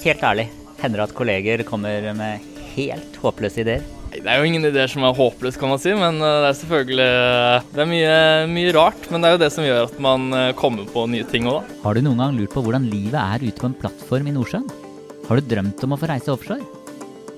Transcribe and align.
Helt 0.00 0.22
ærlig, 0.24 0.46
hender 0.80 1.02
det 1.02 1.08
at 1.10 1.16
kolleger 1.16 1.62
kommer 1.68 2.06
med 2.16 2.44
helt 2.72 3.18
håpløse 3.20 3.60
ideer? 3.60 3.82
Det 4.10 4.24
er 4.24 4.40
jo 4.40 4.46
ingen 4.48 4.64
ideer 4.64 4.88
som 4.90 5.04
er 5.06 5.14
håpløse, 5.14 5.60
kan 5.60 5.70
man 5.70 5.78
si, 5.82 5.92
men 5.94 6.16
eh, 6.18 6.38
det 6.42 6.48
er 6.48 6.56
selvfølgelig 6.58 7.04
eh, 7.04 7.66
Det 7.76 7.82
er 7.84 7.90
mye, 7.90 8.14
mye 8.50 8.72
rart, 8.74 9.04
men 9.12 9.20
det 9.22 9.28
er 9.28 9.36
jo 9.36 9.42
det 9.44 9.50
som 9.54 9.66
gjør 9.66 9.84
at 9.86 10.00
man 10.02 10.26
eh, 10.34 10.48
kommer 10.58 10.88
på 10.88 11.04
nye 11.12 11.28
ting 11.30 11.46
òg, 11.46 11.60
da. 11.60 11.78
Har 11.84 11.94
du 11.94 12.02
noen 12.08 12.24
gang 12.24 12.34
lurt 12.38 12.56
på 12.56 12.64
hvordan 12.64 12.88
livet 12.90 13.20
er 13.20 13.44
ute 13.44 13.60
på 13.60 13.68
en 13.70 13.76
plattform 13.84 14.32
i 14.32 14.34
Nordsjøen? 14.34 14.66
Har 15.28 15.38
du 15.38 15.52
drømt 15.52 15.84
om 15.86 15.94
å 15.94 16.00
få 16.00 16.10
reise 16.10 16.32
offshore? 16.32 16.79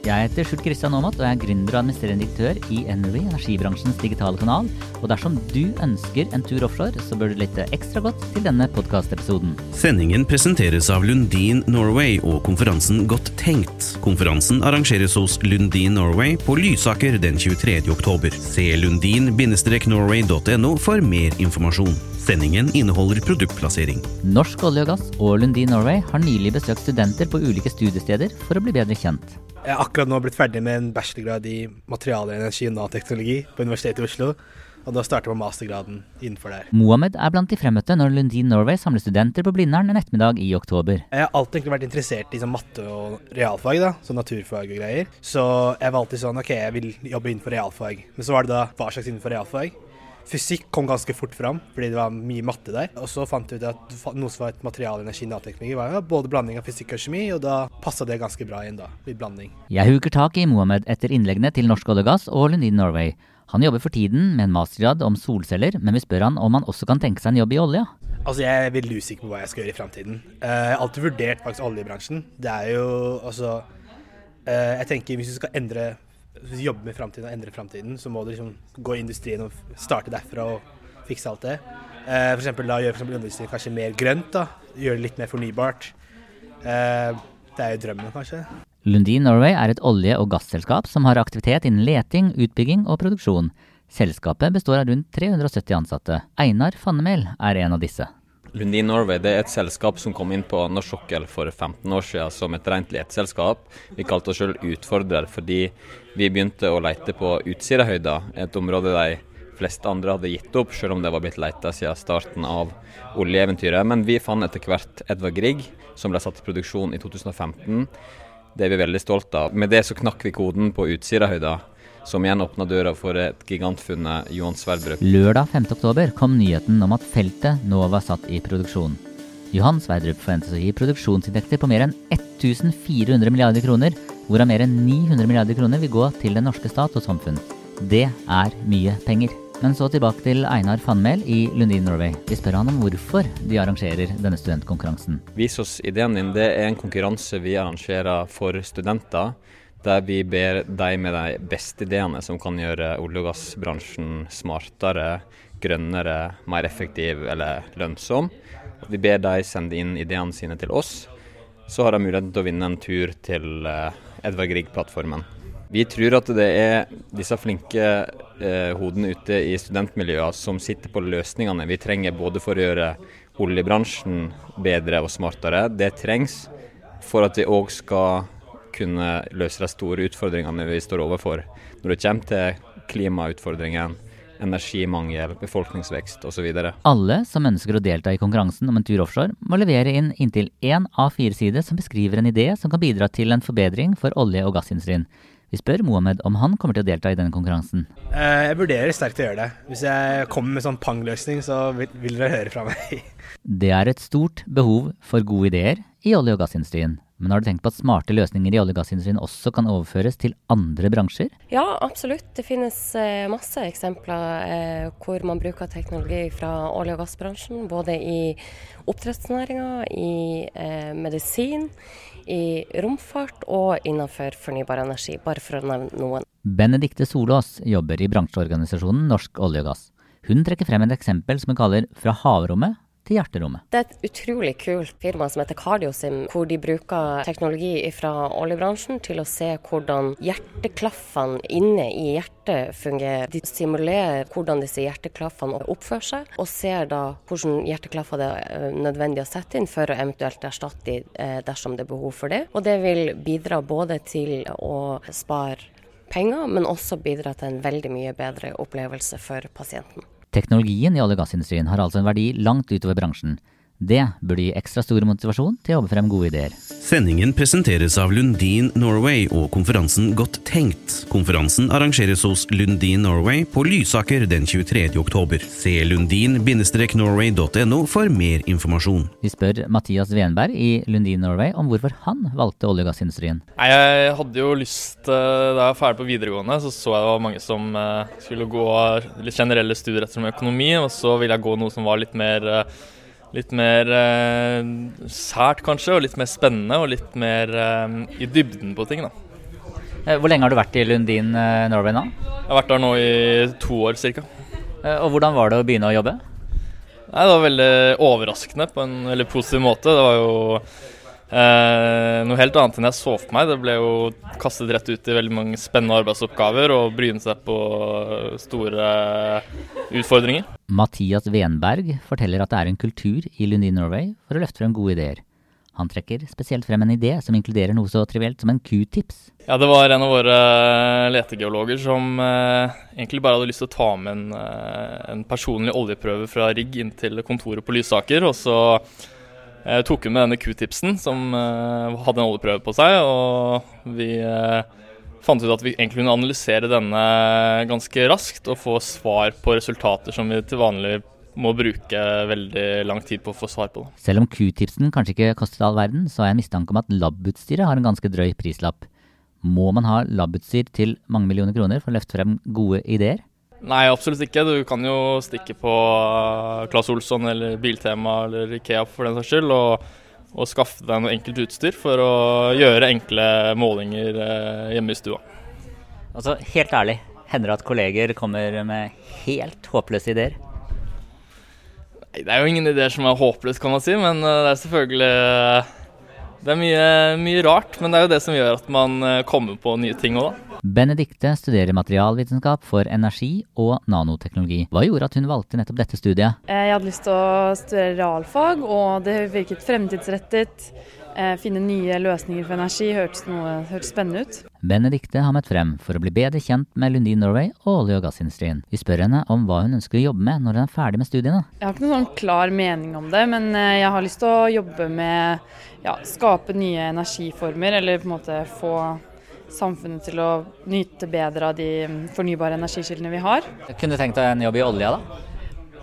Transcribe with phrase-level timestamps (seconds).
[0.03, 4.01] Jeg heter Skjult Kristian Aamodt og jeg er gründer og administrerende direktør i Energy, energibransjens
[4.03, 4.67] digitale kanal.
[4.99, 8.67] Og dersom du ønsker en tur offshore, så bør du lytte ekstra godt til denne
[8.75, 9.55] podkastepisoden.
[9.79, 13.93] Sendingen presenteres av Lundin Norway og konferansen Godt tenkt.
[14.03, 17.87] Konferansen arrangeres hos Lundin Norway på Lysaker den 23.
[17.95, 18.35] oktober.
[18.35, 21.95] Se lundin-norway.no for mer informasjon.
[22.23, 24.03] Sendingen inneholder produktplassering.
[24.35, 28.59] Norsk olje og gass og Lundin Norway har nylig besøkt studenter på ulike studiesteder for
[28.59, 29.39] å bli bedre kjent.
[29.63, 33.63] Jeg har akkurat nå blitt ferdig med en bachelorgrad i materialer, energi og nanoteknologi på
[33.63, 34.33] Universitetet i Oslo.
[34.83, 36.65] Og da starter på mastergraden innenfor der.
[36.75, 40.49] Mohammed er blant de fremmøtte når Lundin Norway samler studenter på Blindern en ettermiddag i
[40.59, 41.05] oktober.
[41.05, 44.83] Jeg har alltid egentlig vært interessert i sånn matte og realfag, da, så naturfag og
[44.83, 45.15] greier.
[45.23, 45.47] Så
[45.79, 48.03] jeg var alltid sånn OK, jeg vil jobbe innenfor realfag.
[48.17, 49.79] Men så var det da hva slags innenfor realfag.
[50.29, 52.93] Fysikk kom ganske fort fram, fordi det var mye matte der.
[53.01, 56.03] Og så fant vi ut at noe som var et materialenergi energi, nanoteknologi, var jo
[56.09, 58.89] både blanding av fysikk og kjemi, og da passa det ganske bra inn, da.
[59.07, 59.53] Litt blanding.
[59.73, 63.15] Jeg huker tak i Mohammed etter innleggene til Norsk olje og gass og Lundin Norway.
[63.53, 66.65] Han jobber for tiden med en mastergrad om solceller, men vi spør han om han
[66.65, 67.85] også kan tenke seg en jobb i olja.
[68.23, 70.23] Altså, Jeg er veldig usikker på hva jeg skal gjøre i framtiden.
[70.41, 72.25] Jeg har alltid vurdert faktisk oljebransjen.
[72.39, 72.87] Det er jo
[73.21, 73.63] altså
[74.47, 75.85] Jeg tenker hvis du skal endre
[76.41, 79.45] hvis du jobber med framtiden og endrer framtiden, så må du liksom gå i industrien
[79.45, 81.59] og starte derfra og fikse alt det.
[82.07, 84.47] Eh, for eksempel da gjøre for industrien kanskje mer grønt, da.
[84.79, 85.91] Gjøre det litt mer fornybart.
[86.63, 87.11] Eh,
[87.53, 88.45] det er jo drømmen, kanskje.
[88.89, 93.53] Lundin Norway er et olje- og gasselskap som har aktivitet innen leting, utbygging og produksjon.
[93.93, 96.23] Selskapet består av rundt 370 ansatte.
[96.41, 98.09] Einar Fannemel er en av disse.
[98.53, 102.05] Lundin Norway det er et selskap som kom inn på norsk sokkel for 15 år
[102.05, 103.63] siden som et rent leteselskap.
[103.97, 105.63] Vi kalte oss selv utfordrer fordi
[106.19, 109.17] vi begynte å lete på Utsirahøyda, et område de
[109.57, 112.75] fleste andre hadde gitt opp, selv om det var blitt leta siden starten av
[113.17, 113.89] oljeeventyret.
[113.89, 115.65] Men vi fant etter hvert Edvard Grieg,
[115.97, 117.87] som ble satt i produksjon i 2015.
[118.53, 119.57] Det er vi veldig stolt av.
[119.57, 121.57] Med det så knakk vi koden på Utsidahøyda
[122.09, 125.03] som igjen åpna døra for et gigantfunnet Johan Sverdrup.
[125.03, 128.97] Lørdag 5.10 kom nyheten om at feltet nå var satt i produksjon.
[129.53, 133.97] Johan Sverdrup forventes å gi produksjonsinntekter på mer enn 1400 milliarder kroner,
[134.29, 137.41] hvorav mer enn 900 milliarder kroner vil gå til den norske stat og samfunn.
[137.91, 139.33] Det er mye penger.
[139.63, 142.17] Men så tilbake til Einar Fannmæl i Lundin Norway.
[142.27, 145.21] Vi spør han om hvorfor de arrangerer denne studentkonkurransen.
[145.39, 146.33] Vis oss ideen din.
[146.35, 149.37] Det er en konkurranse vi arrangerer for studenter
[149.83, 155.23] der vi ber de med de beste ideene som kan gjøre olje- og gassbransjen smartere,
[155.63, 158.31] grønnere, mer effektiv eller lønnsom.
[158.91, 161.07] Vi ber de sende inn ideene sine til oss.
[161.71, 163.95] Så har de muligheten til å vinne en tur til eh,
[164.27, 165.23] Edvard Grieg-plattformen.
[165.73, 171.01] Vi tror at det er disse flinke eh, hodene ute i studentmiljøene som sitter på
[171.01, 172.91] løsningene vi trenger både for å gjøre
[173.41, 174.27] oljebransjen
[174.61, 175.65] bedre og smartere.
[175.73, 176.45] Det trengs
[177.07, 178.27] for at vi òg skal
[178.75, 181.45] kunne løse de store utfordringene vi står overfor
[181.83, 183.97] når det kommer til klimautfordringen,
[184.43, 186.49] energimangel, befolkningsvekst osv.
[186.89, 190.51] Alle som ønsker å delta i konkurransen om en tur offshore, må levere inn inntil
[190.65, 194.57] én A4-side som beskriver en idé som kan bidra til en forbedring for olje- og
[194.59, 195.07] gassindustrien.
[195.53, 197.85] Vi spør Mohammed om han kommer til å delta i denne konkurransen.
[198.09, 199.49] Eh, jeg vurderer sterkt å gjøre det.
[199.69, 203.03] Hvis jeg kommer med sånn pang-løsning, så vil dere høre fra meg.
[203.43, 206.99] det er et stort behov for gode ideer i olje- og gassindustrien.
[207.23, 210.19] Men har du tenkt på at smarte løsninger i olje- og gassindustrien også kan overføres
[210.19, 211.31] til andre bransjer?
[211.53, 212.33] Ja, absolutt.
[212.35, 217.69] Det finnes eh, masse eksempler eh, hvor man bruker teknologi fra olje- og gassbransjen.
[217.71, 218.35] Både i
[218.91, 221.69] oppdrettsnæringa, i eh, medisin,
[222.27, 226.27] i romfart og innenfor fornybar energi, bare for å nevne noen.
[226.43, 229.91] Benedikte Solås jobber i bransjeorganisasjonen Norsk olje og gass.
[230.27, 233.65] Hun trekker frem et eksempel som hun kaller Fra havrommet til hjerterommet.
[233.73, 239.03] Det er et utrolig kult firma som heter Cardiosim, hvor de bruker teknologi fra oljebransjen
[239.05, 243.31] til å se hvordan hjerteklaffene inne i hjertet fungerer.
[243.33, 249.25] De simulerer hvordan disse hjerteklaffene oppfører seg, og ser da hvordan hjerteklaffer det er nødvendig
[249.25, 252.45] å sette inn for å eventuelt erstatte de eh, dersom det er behov for det.
[252.55, 255.71] Og det vil bidra både til å spare
[256.13, 260.05] penger, men også bidra til en veldig mye bedre opplevelse for pasienten.
[260.33, 263.37] Teknologien i olje- og gassindustrien har altså en verdi langt utover bransjen.
[263.83, 266.53] Det burde gi ekstra stor motivasjon til å jobbe frem gode ideer.
[266.83, 271.07] Sendingen presenteres av Lundin Norway og konferansen Godt tenkt.
[271.11, 274.95] Konferansen arrangeres hos Lundin Norway på Lysaker den 23.
[275.01, 275.43] oktober.
[275.43, 279.09] Se lundin-norway.no for mer informasjon.
[279.25, 283.43] Vi spør Mathias Venberg i Lundin Norway om hvorfor han valgte olje- og gassindustrien.
[283.59, 287.11] Jeg hadde jo lyst eh, Da jeg var ferdig på videregående, så så jeg det
[287.11, 288.67] var mange som eh, skulle gå
[289.27, 292.47] litt generelle studier etter økonomi, og så ville jeg gå noe som var litt mer
[292.47, 292.83] eh,
[293.33, 294.67] Litt mer eh,
[295.09, 299.07] sært, kanskje, og litt mer spennende og litt mer eh, i dybden på ting.
[299.07, 299.13] da.
[300.05, 302.03] Eh, Hvor lenge har du vært i Lundin eh, Norway nå?
[302.29, 304.27] Jeg har vært der nå i to år ca.
[304.83, 306.19] Eh, Og hvordan var det å begynne å jobbe?
[307.13, 307.71] Nei, Det var veldig
[308.05, 309.93] overraskende på en veldig positiv måte.
[309.97, 310.33] Det var jo
[311.33, 313.49] eh, noe helt annet enn jeg så for meg.
[313.51, 313.91] Det ble jo
[314.43, 317.59] kastet rett ut i veldig mange spennende arbeidsoppgaver og bryne seg på
[318.43, 318.93] store
[319.91, 320.47] utfordringer.
[320.73, 324.77] Mathias Venberg forteller at det er en kultur i Lundin Norway for å løfte frem
[324.77, 325.23] gode ideer.
[325.81, 329.31] Han trekker spesielt frem en idé som inkluderer noe så trivielt som en q-tips.
[329.47, 330.35] Ja, Det var en av våre
[331.11, 335.73] letegeologer som eh, egentlig bare hadde lyst til å ta med en, eh, en personlig
[335.75, 338.29] oljeprøve fra rigg inn til kontoret på Lysaker.
[338.29, 338.59] Og så
[339.65, 342.99] eh, tok hun med denne q-tipsen som eh, hadde en oljeprøve på seg.
[343.07, 344.61] Og vi eh,
[345.25, 347.07] fant ut at vi egentlig kunne analysere denne
[347.71, 351.01] ganske raskt og få svar på resultater som vi til vanlig
[351.33, 353.87] må bruke veldig lang tid på å få svar på.
[353.97, 357.65] Selv om q-tipsen kanskje ikke kostet all verden, så har jeg mistanke om at labutstyret
[357.65, 358.85] har en ganske drøy prislapp.
[359.43, 363.25] Må man ha labutstyr til mange millioner kroner for å løfte frem gode ideer?
[363.63, 364.43] Nei, absolutt ikke.
[364.43, 369.31] Du kan jo stikke på eh, Claes Olsson eller Biltema eller Ikea for den saks
[369.31, 369.85] skyld, og,
[370.35, 372.13] og skaffe deg noe enkelt utstyr for å
[372.59, 373.27] gjøre enkle
[373.59, 375.21] målinger eh, hjemme i stua.
[376.13, 376.99] Altså, helt ærlig,
[377.31, 380.35] hender det at kolleger kommer med helt håpløse ideer?
[382.03, 384.51] Nei, Det er jo ingen ideer som er håpløse, kan man si, men eh, det
[384.57, 385.13] er selvfølgelig
[386.43, 386.87] Det er mye,
[387.23, 388.99] mye rart, men det er jo det som gjør at man
[389.31, 390.52] kommer på nye ting òg, da.
[390.63, 394.69] Benedikte studerer materialvitenskap for energi og nanoteknologi.
[394.71, 396.39] Hva gjorde at hun valgte nettopp dette studiet?
[396.47, 400.71] Eh, Jeg hadde lyst til å studere realfag, og det virket fremtidsrettet.
[401.17, 404.39] Eh, Finne nye løsninger for energi hørtes, noe, hørtes spennende ut.
[404.63, 408.07] Benedikte har møtt frem for å bli bedre kjent med Lundin Norway og olje- og
[408.07, 408.63] gassindustrien.
[408.71, 411.11] Vi spør henne om hva hun ønsker å jobbe med når hun er ferdig med
[411.11, 411.45] studiene.
[411.59, 414.29] Jeg har ikke noen sånn klar mening om det, men eh, jeg har lyst til
[414.31, 415.41] å jobbe med
[415.83, 418.77] ja, skape nye energiformer, eller på en måte få
[419.55, 420.31] samfunnet til å
[420.71, 421.69] nyte bedre av de
[422.17, 423.47] fornybare energikildene vi har.
[423.79, 425.21] Kunne du tenkt deg en jobb i olja, da?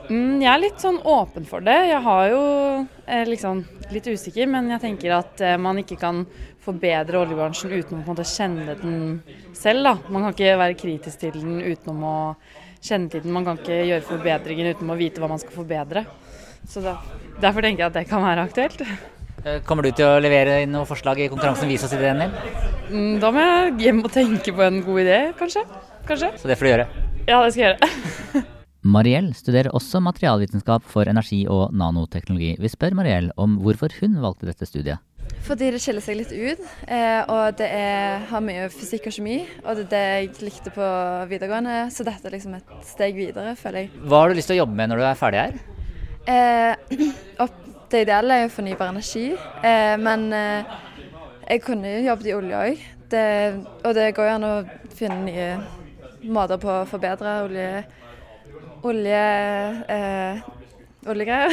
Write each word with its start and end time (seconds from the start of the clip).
Mm, 0.10 0.40
jeg 0.42 0.50
er 0.50 0.62
litt 0.64 0.82
sånn 0.82 0.98
åpen 1.06 1.46
for 1.46 1.62
det. 1.62 1.76
Jeg 1.92 2.02
har 2.02 2.24
jo 2.32 2.40
eh, 3.06 3.28
liksom 3.30 3.62
litt 3.94 4.08
usikker, 4.10 4.50
men 4.50 4.72
jeg 4.74 4.82
tenker 4.82 5.14
at 5.20 5.44
eh, 5.46 5.60
man 5.62 5.78
ikke 5.82 6.00
kan 6.02 6.24
forbedre 6.66 7.22
oljebransjen 7.22 7.76
uten 7.76 8.00
å 8.00 8.02
på 8.02 8.10
en 8.10 8.16
måte 8.16 8.26
kjenne 8.26 8.74
den 8.80 8.98
selv. 9.54 9.86
Da. 9.86 9.94
Man 10.10 10.26
kan 10.26 10.34
ikke 10.34 10.58
være 10.64 10.80
kritisk 10.80 11.22
til 11.22 11.38
den 11.38 11.62
utenom 11.62 12.02
å 12.10 12.18
kjenne 12.82 13.14
til 13.14 13.22
den. 13.22 13.36
Man 13.38 13.46
kan 13.46 13.62
ikke 13.62 13.84
gjøre 13.86 14.08
forbedringer 14.10 14.74
uten 14.74 14.90
å 14.90 14.98
vite 14.98 15.22
hva 15.22 15.30
man 15.30 15.42
skal 15.42 15.54
forbedre. 15.62 16.08
Så 16.70 16.82
da, 16.84 16.98
Derfor 17.40 17.64
tenker 17.64 17.86
jeg 17.86 17.92
at 17.92 18.02
det 18.02 18.08
kan 18.10 18.26
være 18.26 18.50
aktuelt. 18.50 18.82
Eh, 19.46 19.62
Kommer 19.68 19.86
du 19.86 19.94
til 19.94 20.10
å 20.10 20.20
levere 20.20 20.64
inn 20.66 20.74
noe 20.74 20.90
forslag 20.90 21.22
i 21.22 21.30
konkurransen 21.32 21.70
Vis 21.70 21.86
oss 21.86 21.94
ideen 21.96 22.26
din? 22.26 22.79
Mm, 22.90 23.20
da 23.22 23.30
må 23.34 23.44
jeg 23.44 23.74
hjem 23.86 24.00
og 24.02 24.14
tenke 24.14 24.54
på 24.56 24.64
en 24.66 24.80
god 24.86 25.02
idé, 25.04 25.20
kanskje. 25.38 25.66
Kanskje. 26.10 26.32
Så 26.42 26.50
det 26.50 26.58
får 26.58 26.66
du 26.66 26.72
gjøre. 26.72 26.88
Ja, 27.28 27.44
det 27.44 27.52
skal 27.54 27.64
jeg 27.64 27.76
gjøre. 27.76 28.46
Mariell 28.96 29.34
studerer 29.36 29.76
også 29.76 30.00
materialvitenskap 30.02 30.86
for 30.88 31.10
energi 31.12 31.44
og 31.52 31.76
nanoteknologi. 31.76 32.56
Vi 32.58 32.72
spør 32.72 32.96
Mariell 32.98 33.30
om 33.38 33.60
hvorfor 33.62 33.94
hun 34.00 34.18
valgte 34.24 34.50
dette 34.50 34.66
studiet. 34.66 35.04
Fordi 35.46 35.70
det 35.74 35.82
skiller 35.84 36.04
seg 36.04 36.18
litt 36.18 36.32
ut, 36.34 36.64
eh, 36.90 37.22
og 37.30 37.60
det 37.60 37.68
er, 37.70 38.26
har 38.32 38.42
mye 38.44 38.66
fysikk 38.74 39.08
og 39.12 39.16
kjemi. 39.20 39.38
Og 39.64 39.78
det 39.78 39.86
er 39.86 39.92
det 39.92 40.04
jeg 40.08 40.48
likte 40.48 40.74
på 40.74 40.88
videregående, 41.30 41.78
så 41.94 42.08
dette 42.08 42.26
er 42.28 42.36
liksom 42.38 42.58
et 42.58 42.74
steg 42.88 43.18
videre, 43.20 43.54
føler 43.60 43.86
jeg. 43.86 43.92
Hva 44.10 44.24
har 44.24 44.32
du 44.32 44.40
lyst 44.40 44.50
til 44.50 44.58
å 44.58 44.64
jobbe 44.64 44.80
med 44.80 44.92
når 44.92 45.04
du 45.04 45.08
er 45.10 45.20
ferdig 45.20 45.44
her? 45.44 45.60
Eh, 46.30 47.10
opp, 47.46 47.66
det 47.90 48.04
ideelle 48.06 48.36
er 48.36 48.46
jo 48.46 48.54
fornybar 48.54 48.92
energi, 48.94 49.26
eh, 49.66 49.96
men 50.02 50.28
eh, 50.36 50.78
jeg 51.50 51.64
kunne 51.66 51.96
jobbet 52.06 52.30
i 52.30 52.36
olje 52.38 52.62
òg. 52.64 52.86
Og 53.84 53.96
det 53.98 54.12
går 54.18 54.30
jo 54.30 54.36
an 54.38 54.48
å 54.48 54.54
finne 54.96 55.24
nye 55.26 55.50
måter 56.30 56.62
på 56.62 56.82
å 56.82 56.88
forbedre 56.90 57.42
olje... 57.48 57.70
Olje... 58.88 59.24
Eh, 59.92 60.40
oljegreier. 61.10 61.52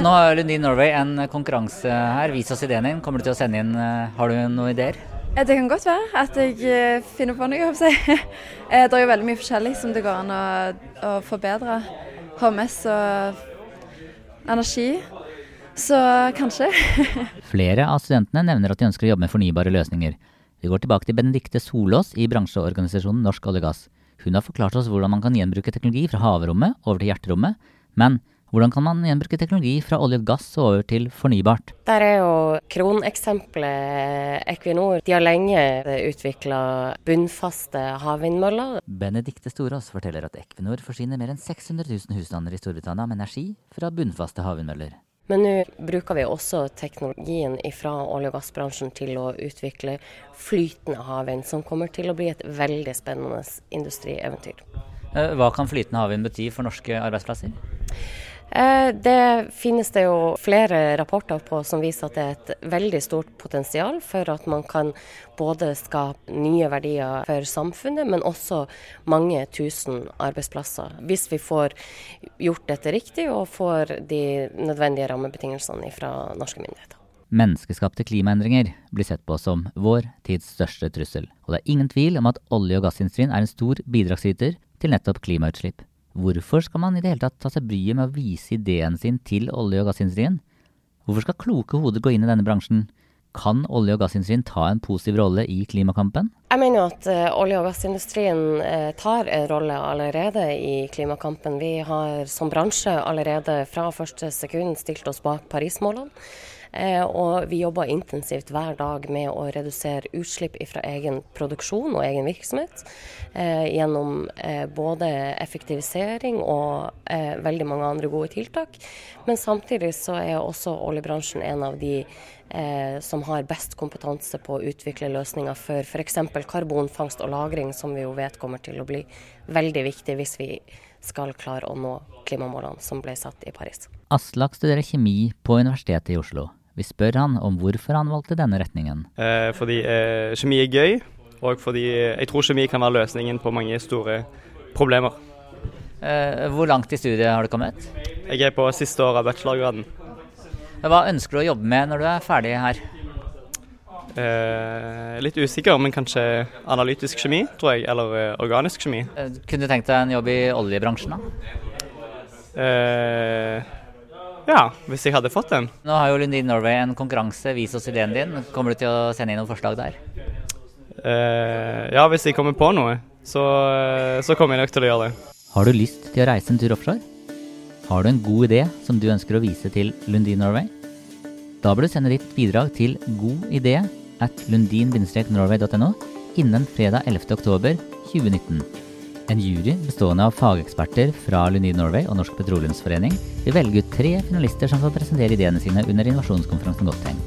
Nå 0.00 0.10
har 0.14 0.36
Lundin 0.38 0.62
Norway 0.64 0.92
en 0.96 1.16
konkurranse 1.30 1.90
her. 1.90 2.32
Vis 2.34 2.50
oss 2.54 2.62
ideen 2.64 2.86
din. 2.88 3.00
Kommer 3.04 3.20
du 3.20 3.28
til 3.28 3.34
å 3.34 3.38
sende 3.38 3.60
inn 3.60 3.74
eh, 3.76 4.12
Har 4.16 4.30
du 4.32 4.38
noen 4.38 4.72
ideer? 4.72 4.98
Det 5.32 5.56
kan 5.56 5.68
godt 5.68 5.86
være 5.88 6.22
at 6.22 6.36
jeg 6.36 6.56
eh, 6.68 7.04
finner 7.16 7.36
på 7.36 7.48
noe. 7.48 7.58
jeg 7.58 7.70
håper 7.70 7.92
jeg. 7.92 8.18
Eh, 8.72 8.86
Det 8.88 8.96
er 8.96 9.02
jo 9.02 9.08
veldig 9.10 9.26
mye 9.28 9.36
forskjellig 9.36 9.74
som 9.76 9.90
det 9.92 10.00
går 10.00 10.22
an 10.22 10.30
å, 10.32 10.44
å 11.04 11.10
forbedre. 11.26 11.82
HMS 12.40 12.76
og 12.88 13.42
energi. 14.48 14.86
Så 15.82 15.98
kanskje. 16.38 16.68
Flere 17.52 17.88
av 17.90 17.98
studentene 18.04 18.44
nevner 18.46 18.70
at 18.70 18.78
de 18.78 18.86
ønsker 18.86 19.08
å 19.08 19.12
jobbe 19.12 19.24
med 19.24 19.32
fornybare 19.32 19.72
løsninger. 19.74 20.14
Vi 20.62 20.70
går 20.70 20.84
tilbake 20.84 21.08
til 21.08 21.16
Benedikte 21.18 21.58
Solås 21.58 22.12
i 22.14 22.28
bransjeorganisasjonen 22.30 23.24
Norsk 23.26 23.48
olje 23.50 23.64
og 23.64 23.66
gass. 23.66 23.80
Hun 24.22 24.38
har 24.38 24.46
forklart 24.46 24.78
oss 24.78 24.86
hvordan 24.92 25.10
man 25.16 25.24
kan 25.24 25.34
gjenbruke 25.34 25.74
teknologi 25.74 26.04
fra 26.12 26.22
havrommet 26.22 26.78
over 26.86 27.02
til 27.02 27.10
hjerterommet. 27.10 27.58
Men 27.98 28.20
hvordan 28.54 28.70
kan 28.70 28.86
man 28.86 29.02
gjenbruke 29.08 29.40
teknologi 29.40 29.74
fra 29.82 29.98
olje 29.98 30.22
og 30.22 30.26
gass 30.28 30.46
og 30.54 30.68
over 30.68 30.86
til 30.86 31.10
fornybart? 31.10 31.74
Der 31.90 32.06
er 32.06 32.16
jo 32.20 32.32
kroneksempelet 32.70 34.46
Equinor. 34.54 35.02
De 35.02 35.18
har 35.18 35.26
lenge 35.26 35.58
utvikla 36.12 36.58
bunnfaste 37.02 37.88
havvindmøller. 38.06 38.84
Benedikte 38.86 39.50
Storås 39.50 39.90
forteller 39.90 40.30
at 40.30 40.38
Equinor 40.38 40.84
forsyner 40.86 41.18
mer 41.18 41.34
enn 41.34 41.42
600 41.42 41.90
000 41.90 42.20
husstander 42.20 42.54
i 42.54 42.60
Storbritannia 42.62 43.08
med 43.08 43.18
energi 43.18 43.48
fra 43.74 43.90
bunnfaste 43.90 44.46
havvindmøller. 44.46 45.00
Men 45.32 45.46
nå 45.46 45.52
bruker 45.80 46.18
vi 46.18 46.24
også 46.28 46.66
teknologien 46.76 47.54
fra 47.72 47.94
olje- 48.04 48.28
og 48.28 48.34
gassbransjen 48.36 48.90
til 48.92 49.14
å 49.16 49.30
utvikle 49.32 49.94
flytende 50.36 51.06
havvind, 51.06 51.46
som 51.48 51.62
kommer 51.64 51.88
til 51.88 52.12
å 52.12 52.14
bli 52.18 52.26
et 52.28 52.42
veldig 52.44 52.92
spennende 52.98 53.40
industrieventyr. 53.72 54.60
Eh, 55.16 55.32
Hva 55.32 55.48
kan 55.56 55.70
flytende 55.70 56.02
havvind 56.02 56.28
bety 56.28 56.50
for 56.52 56.68
norske 56.68 57.00
arbeidsplasser? 57.00 57.48
Eh, 58.54 58.94
Det 58.94 59.46
finnes 59.52 59.90
det 59.90 60.02
jo 60.04 60.36
flere 60.36 60.96
rapporter 61.00 61.40
på 61.40 61.62
som 61.64 61.80
viser 61.80 62.10
at 62.10 62.16
det 62.16 62.22
er 62.22 62.32
et 62.36 62.70
veldig 62.74 63.00
stort 63.00 63.30
potensial 63.40 64.00
for 64.04 64.28
at 64.28 64.44
man 64.46 64.62
kan 64.68 64.92
både 65.38 65.70
skape 65.78 66.34
nye 66.36 66.68
verdier 66.68 67.24
for 67.24 67.48
samfunnet, 67.48 68.04
men 68.06 68.20
også 68.20 68.66
mange 69.08 69.40
tusen 69.56 70.04
arbeidsplasser. 70.20 70.98
Hvis 71.00 71.30
vi 71.32 71.38
får 71.40 71.72
gjort 72.38 72.66
dette 72.68 72.92
riktig 72.92 73.30
og 73.32 73.48
får 73.48 73.94
de 74.08 74.50
nødvendige 74.52 75.08
rammebetingelsene 75.08 75.88
fra 75.96 76.34
norske 76.36 76.60
myndigheter. 76.60 76.98
Menneskeskapte 77.32 78.04
klimaendringer 78.04 78.74
blir 78.92 79.08
sett 79.08 79.22
på 79.24 79.38
som 79.40 79.64
vår 79.72 80.04
tids 80.28 80.50
største 80.58 80.90
trussel, 80.92 81.30
og 81.46 81.54
det 81.54 81.62
er 81.62 81.72
ingen 81.72 81.88
tvil 81.88 82.20
om 82.20 82.28
at 82.28 82.36
olje- 82.52 82.76
og 82.76 82.84
gassindustrien 82.84 83.32
er 83.32 83.40
en 83.40 83.48
stor 83.48 83.80
bidragsyter 83.88 84.58
til 84.82 84.92
nettopp 84.92 85.22
klimautslipp. 85.24 85.80
Hvorfor 86.12 86.64
skal 86.64 86.82
man 86.82 86.96
i 86.96 87.00
det 87.00 87.14
hele 87.14 87.22
tatt 87.24 87.38
ta 87.40 87.50
seg 87.52 87.64
bryet 87.68 87.96
med 87.96 88.10
å 88.10 88.14
vise 88.14 88.56
ideen 88.58 88.98
sin 89.00 89.18
til 89.24 89.48
olje- 89.48 89.80
og 89.80 89.88
gassindustrien? 89.88 90.40
Hvorfor 91.06 91.24
skal 91.24 91.38
kloke 91.40 91.80
hoder 91.80 92.02
gå 92.04 92.12
inn 92.12 92.26
i 92.26 92.28
denne 92.28 92.44
bransjen? 92.46 92.84
Kan 93.32 93.64
olje- 93.72 93.96
og 93.96 94.02
gassindustrien 94.02 94.44
ta 94.44 94.66
en 94.68 94.82
positiv 94.84 95.16
rolle 95.22 95.46
i 95.48 95.62
klimakampen? 95.64 96.28
Jeg 96.52 96.60
mener 96.60 96.82
jo 96.82 96.86
at 96.90 97.08
uh, 97.08 97.40
olje- 97.40 97.58
og 97.62 97.68
gassindustrien 97.70 98.42
uh, 98.60 98.90
tar 99.00 99.30
en 99.32 99.48
rolle 99.48 99.78
allerede 99.80 100.44
i 100.52 100.74
klimakampen. 100.92 101.56
Vi 101.62 101.78
har 101.80 102.28
som 102.28 102.52
bransje 102.52 102.92
allerede 102.92 103.62
fra 103.72 103.88
første 103.90 104.28
sekund 104.30 104.76
stilt 104.76 105.08
oss 105.08 105.24
bak 105.24 105.48
Parismålene. 105.48 106.12
Eh, 106.72 107.04
og 107.04 107.48
vi 107.50 107.60
jobber 107.60 107.90
intensivt 107.92 108.50
hver 108.52 108.76
dag 108.78 109.04
med 109.12 109.28
å 109.28 109.44
redusere 109.52 110.08
utslipp 110.16 110.56
fra 110.70 110.82
egen 110.88 111.20
produksjon 111.36 111.92
og 111.92 112.04
egen 112.06 112.28
virksomhet. 112.28 112.84
Eh, 113.34 113.66
gjennom 113.74 114.30
eh, 114.36 114.64
både 114.72 115.08
effektivisering 115.42 116.40
og 116.40 116.92
veldig 117.42 117.66
mange 117.68 117.88
andre 117.88 118.08
gode 118.08 118.32
tiltak. 118.32 118.78
Men 119.26 119.36
samtidig 119.36 119.92
så 119.96 120.16
er 120.16 120.38
også 120.38 120.72
oljebransjen 120.88 121.44
en 121.44 121.66
av 121.66 121.76
de 121.80 122.04
som 123.00 123.22
har 123.24 123.46
best 123.48 123.78
kompetanse 123.80 124.36
på 124.44 124.58
å 124.58 124.64
utvikle 124.68 125.08
løsninger 125.08 125.56
for 125.56 125.80
f.eks. 125.80 126.18
karbonfangst 126.50 127.22
og 127.24 127.30
-lagring, 127.32 127.72
som 127.72 127.94
vi 127.94 128.02
jo 128.02 128.12
vet 128.12 128.36
kommer 128.36 128.60
til 128.60 128.80
å 128.80 128.84
bli 128.84 129.00
veldig 129.48 129.84
viktig 129.88 130.16
hvis 130.18 130.36
vi 130.36 130.50
skal 131.00 131.32
klare 131.32 131.66
å 131.66 131.74
nå 131.74 131.94
klimamålene 132.28 132.80
som 132.80 133.00
ble 133.00 133.16
satt 133.16 133.44
i 133.48 133.52
Paris. 133.56 133.88
Aslak 134.12 134.54
studerer 134.54 134.84
kjemi 134.84 135.32
på 135.42 135.62
Universitetet 135.64 136.12
i 136.12 136.20
Oslo. 136.20 136.50
Vi 136.78 136.86
spør 136.86 137.18
han 137.20 137.34
om 137.40 137.58
hvorfor 137.60 137.98
han 137.98 138.12
valgte 138.12 138.38
denne 138.38 138.60
retningen. 138.62 139.04
Eh, 139.20 139.50
fordi 139.56 139.80
eh, 139.84 140.32
kjemi 140.38 140.62
er 140.62 140.72
gøy, 140.72 140.94
og 141.42 141.60
fordi 141.60 141.84
jeg 141.90 142.30
tror 142.30 142.46
kjemi 142.46 142.68
kan 142.70 142.80
være 142.84 143.02
løsningen 143.02 143.40
på 143.42 143.52
mange 143.52 143.76
store 143.82 144.22
problemer. 144.76 145.18
Eh, 146.02 146.48
hvor 146.50 146.66
langt 146.70 146.92
i 146.92 146.98
studiet 146.98 147.28
har 147.28 147.44
du 147.44 147.52
kommet? 147.52 147.76
Jeg 148.26 148.40
er 148.48 148.56
på 148.56 148.64
siste 148.74 149.04
år 149.04 149.20
av 149.20 149.28
bachelorgraden. 149.28 149.84
Hva 150.82 151.04
ønsker 151.12 151.38
du 151.38 151.42
å 151.44 151.48
jobbe 151.52 151.68
med 151.74 151.92
når 151.92 152.02
du 152.02 152.08
er 152.10 152.24
ferdig 152.24 152.56
her? 152.58 152.80
Eh, 154.12 155.20
litt 155.24 155.38
usikker, 155.38 155.78
men 155.80 155.94
kanskje 155.94 156.22
analytisk 156.68 157.22
kjemi, 157.22 157.44
tror 157.60 157.76
jeg. 157.76 157.86
Eller 157.88 158.16
eh, 158.18 158.32
organisk 158.42 158.84
kjemi. 158.84 159.04
Eh, 159.16 159.30
kunne 159.48 159.68
du 159.68 159.70
tenkt 159.70 159.88
deg 159.88 160.00
en 160.00 160.16
jobb 160.16 160.28
i 160.32 160.40
oljebransjen, 160.52 161.14
da? 161.14 161.20
Eh, 162.52 163.70
ja, 164.48 164.62
hvis 164.90 165.06
jeg 165.06 165.14
hadde 165.14 165.30
fått 165.32 165.52
den. 165.52 165.68
Nå 165.86 165.94
har 165.96 166.10
jo 166.10 166.18
Lundin 166.22 166.48
Norway 166.50 166.80
en 166.80 166.96
konkurranse. 166.98 167.54
Vis 167.56 167.74
oss 167.78 167.88
ideen 167.90 168.14
din. 168.16 168.34
Kommer 168.54 168.74
du 168.74 168.82
til 168.82 168.90
å 168.90 169.12
sende 169.16 169.34
inn 169.34 169.40
noen 169.42 169.50
forslag 169.50 169.78
der? 169.78 169.98
Uh, 171.02 171.88
ja, 171.94 172.04
hvis 172.10 172.26
jeg 172.28 172.36
kommer 172.36 172.54
på 172.54 172.70
noe, 172.76 172.98
så, 173.26 173.42
uh, 173.42 174.18
så, 174.22 174.36
kommer 174.38 174.58
jeg 174.58 174.66
nok 174.66 174.74
til 174.74 174.84
å 174.84 174.90
gjøre 174.90 175.08
det. 175.08 175.32
Har 175.52 175.66
du 175.68 175.74
lyst 175.76 176.12
til 176.12 176.24
å 176.24 176.28
reise 176.30 176.52
en 176.52 176.60
tur 176.60 176.74
offshore? 176.76 177.00
Har 177.88 178.04
du 178.04 178.12
en 178.12 178.22
god 178.22 178.46
idé 178.48 178.62
som 178.86 179.00
du 179.02 179.08
ønsker 179.12 179.36
å 179.36 179.42
vise 179.42 179.70
til 179.74 179.90
Lundin 180.10 180.40
Norway? 180.42 180.70
Da 181.62 181.74
bør 181.74 181.86
du 181.86 181.92
sende 181.92 182.10
ditt 182.10 182.24
bidrag 182.36 182.72
til 182.74 182.96
godidé 183.20 183.76
at 184.22 184.46
lundin-norway.no 184.50 185.92
innen 186.40 186.66
fredag 186.76 187.06
11. 187.06 187.82
oktober 189.32 189.38
2019. 189.38 189.38
En 189.38 189.40
jury 189.40 189.74
bestående 189.86 190.24
av 190.24 190.30
fageksperter 190.30 191.12
fra 191.12 191.48
Lundin 191.48 191.76
Norway 191.76 192.06
og 192.06 192.16
Norsk 192.18 192.36
Petroleumsforening 192.36 193.12
vil 193.44 193.54
velge 193.54 193.80
ut 193.80 193.92
tre 193.94 194.20
finalister 194.28 194.68
som 194.68 194.80
får 194.82 194.92
presentere 194.92 195.32
ideene 195.32 195.60
sine 195.60 195.84
under 195.88 196.04
innovasjonskonferansen 196.04 196.86
Godtheim. 196.86 197.20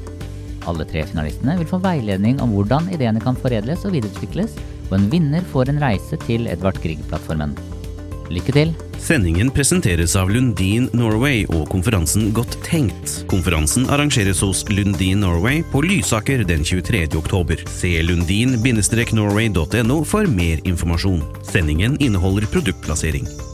Alle 0.66 0.84
tre 0.86 1.04
finalistene 1.06 1.56
vil 1.58 1.66
få 1.70 1.78
veiledning 1.82 2.40
om 2.42 2.52
hvordan 2.54 2.90
ideene 2.94 3.22
kan 3.22 3.38
foredles 3.38 3.84
og 3.86 3.94
videreutvikles, 3.94 4.56
og 4.90 4.98
en 4.98 5.10
vinner 5.10 5.42
får 5.52 5.70
en 5.70 5.82
reise 5.82 6.18
til 6.26 6.46
Edvard 6.46 6.78
Grieg-plattformen. 6.82 7.54
Lykke 8.32 8.52
til! 8.56 8.72
Sendingen 9.02 9.50
presenteres 9.54 10.16
av 10.18 10.30
Lundin 10.32 10.88
Norway 10.96 11.44
og 11.52 11.68
konferansen 11.70 12.32
Godt 12.34 12.56
tenkt. 12.66 13.20
Konferansen 13.30 13.86
arrangeres 13.92 14.40
hos 14.42 14.64
Lundin 14.72 15.20
Norway 15.22 15.62
på 15.72 15.82
Lysaker 15.86 16.44
den 16.48 16.64
23. 16.64 17.06
oktober. 17.18 17.56
Se 17.70 18.02
lundin-norway.no 18.02 20.04
for 20.04 20.26
mer 20.26 20.58
informasjon. 20.64 21.22
Sendingen 21.46 21.96
inneholder 22.02 22.46
produktplassering. 22.50 23.45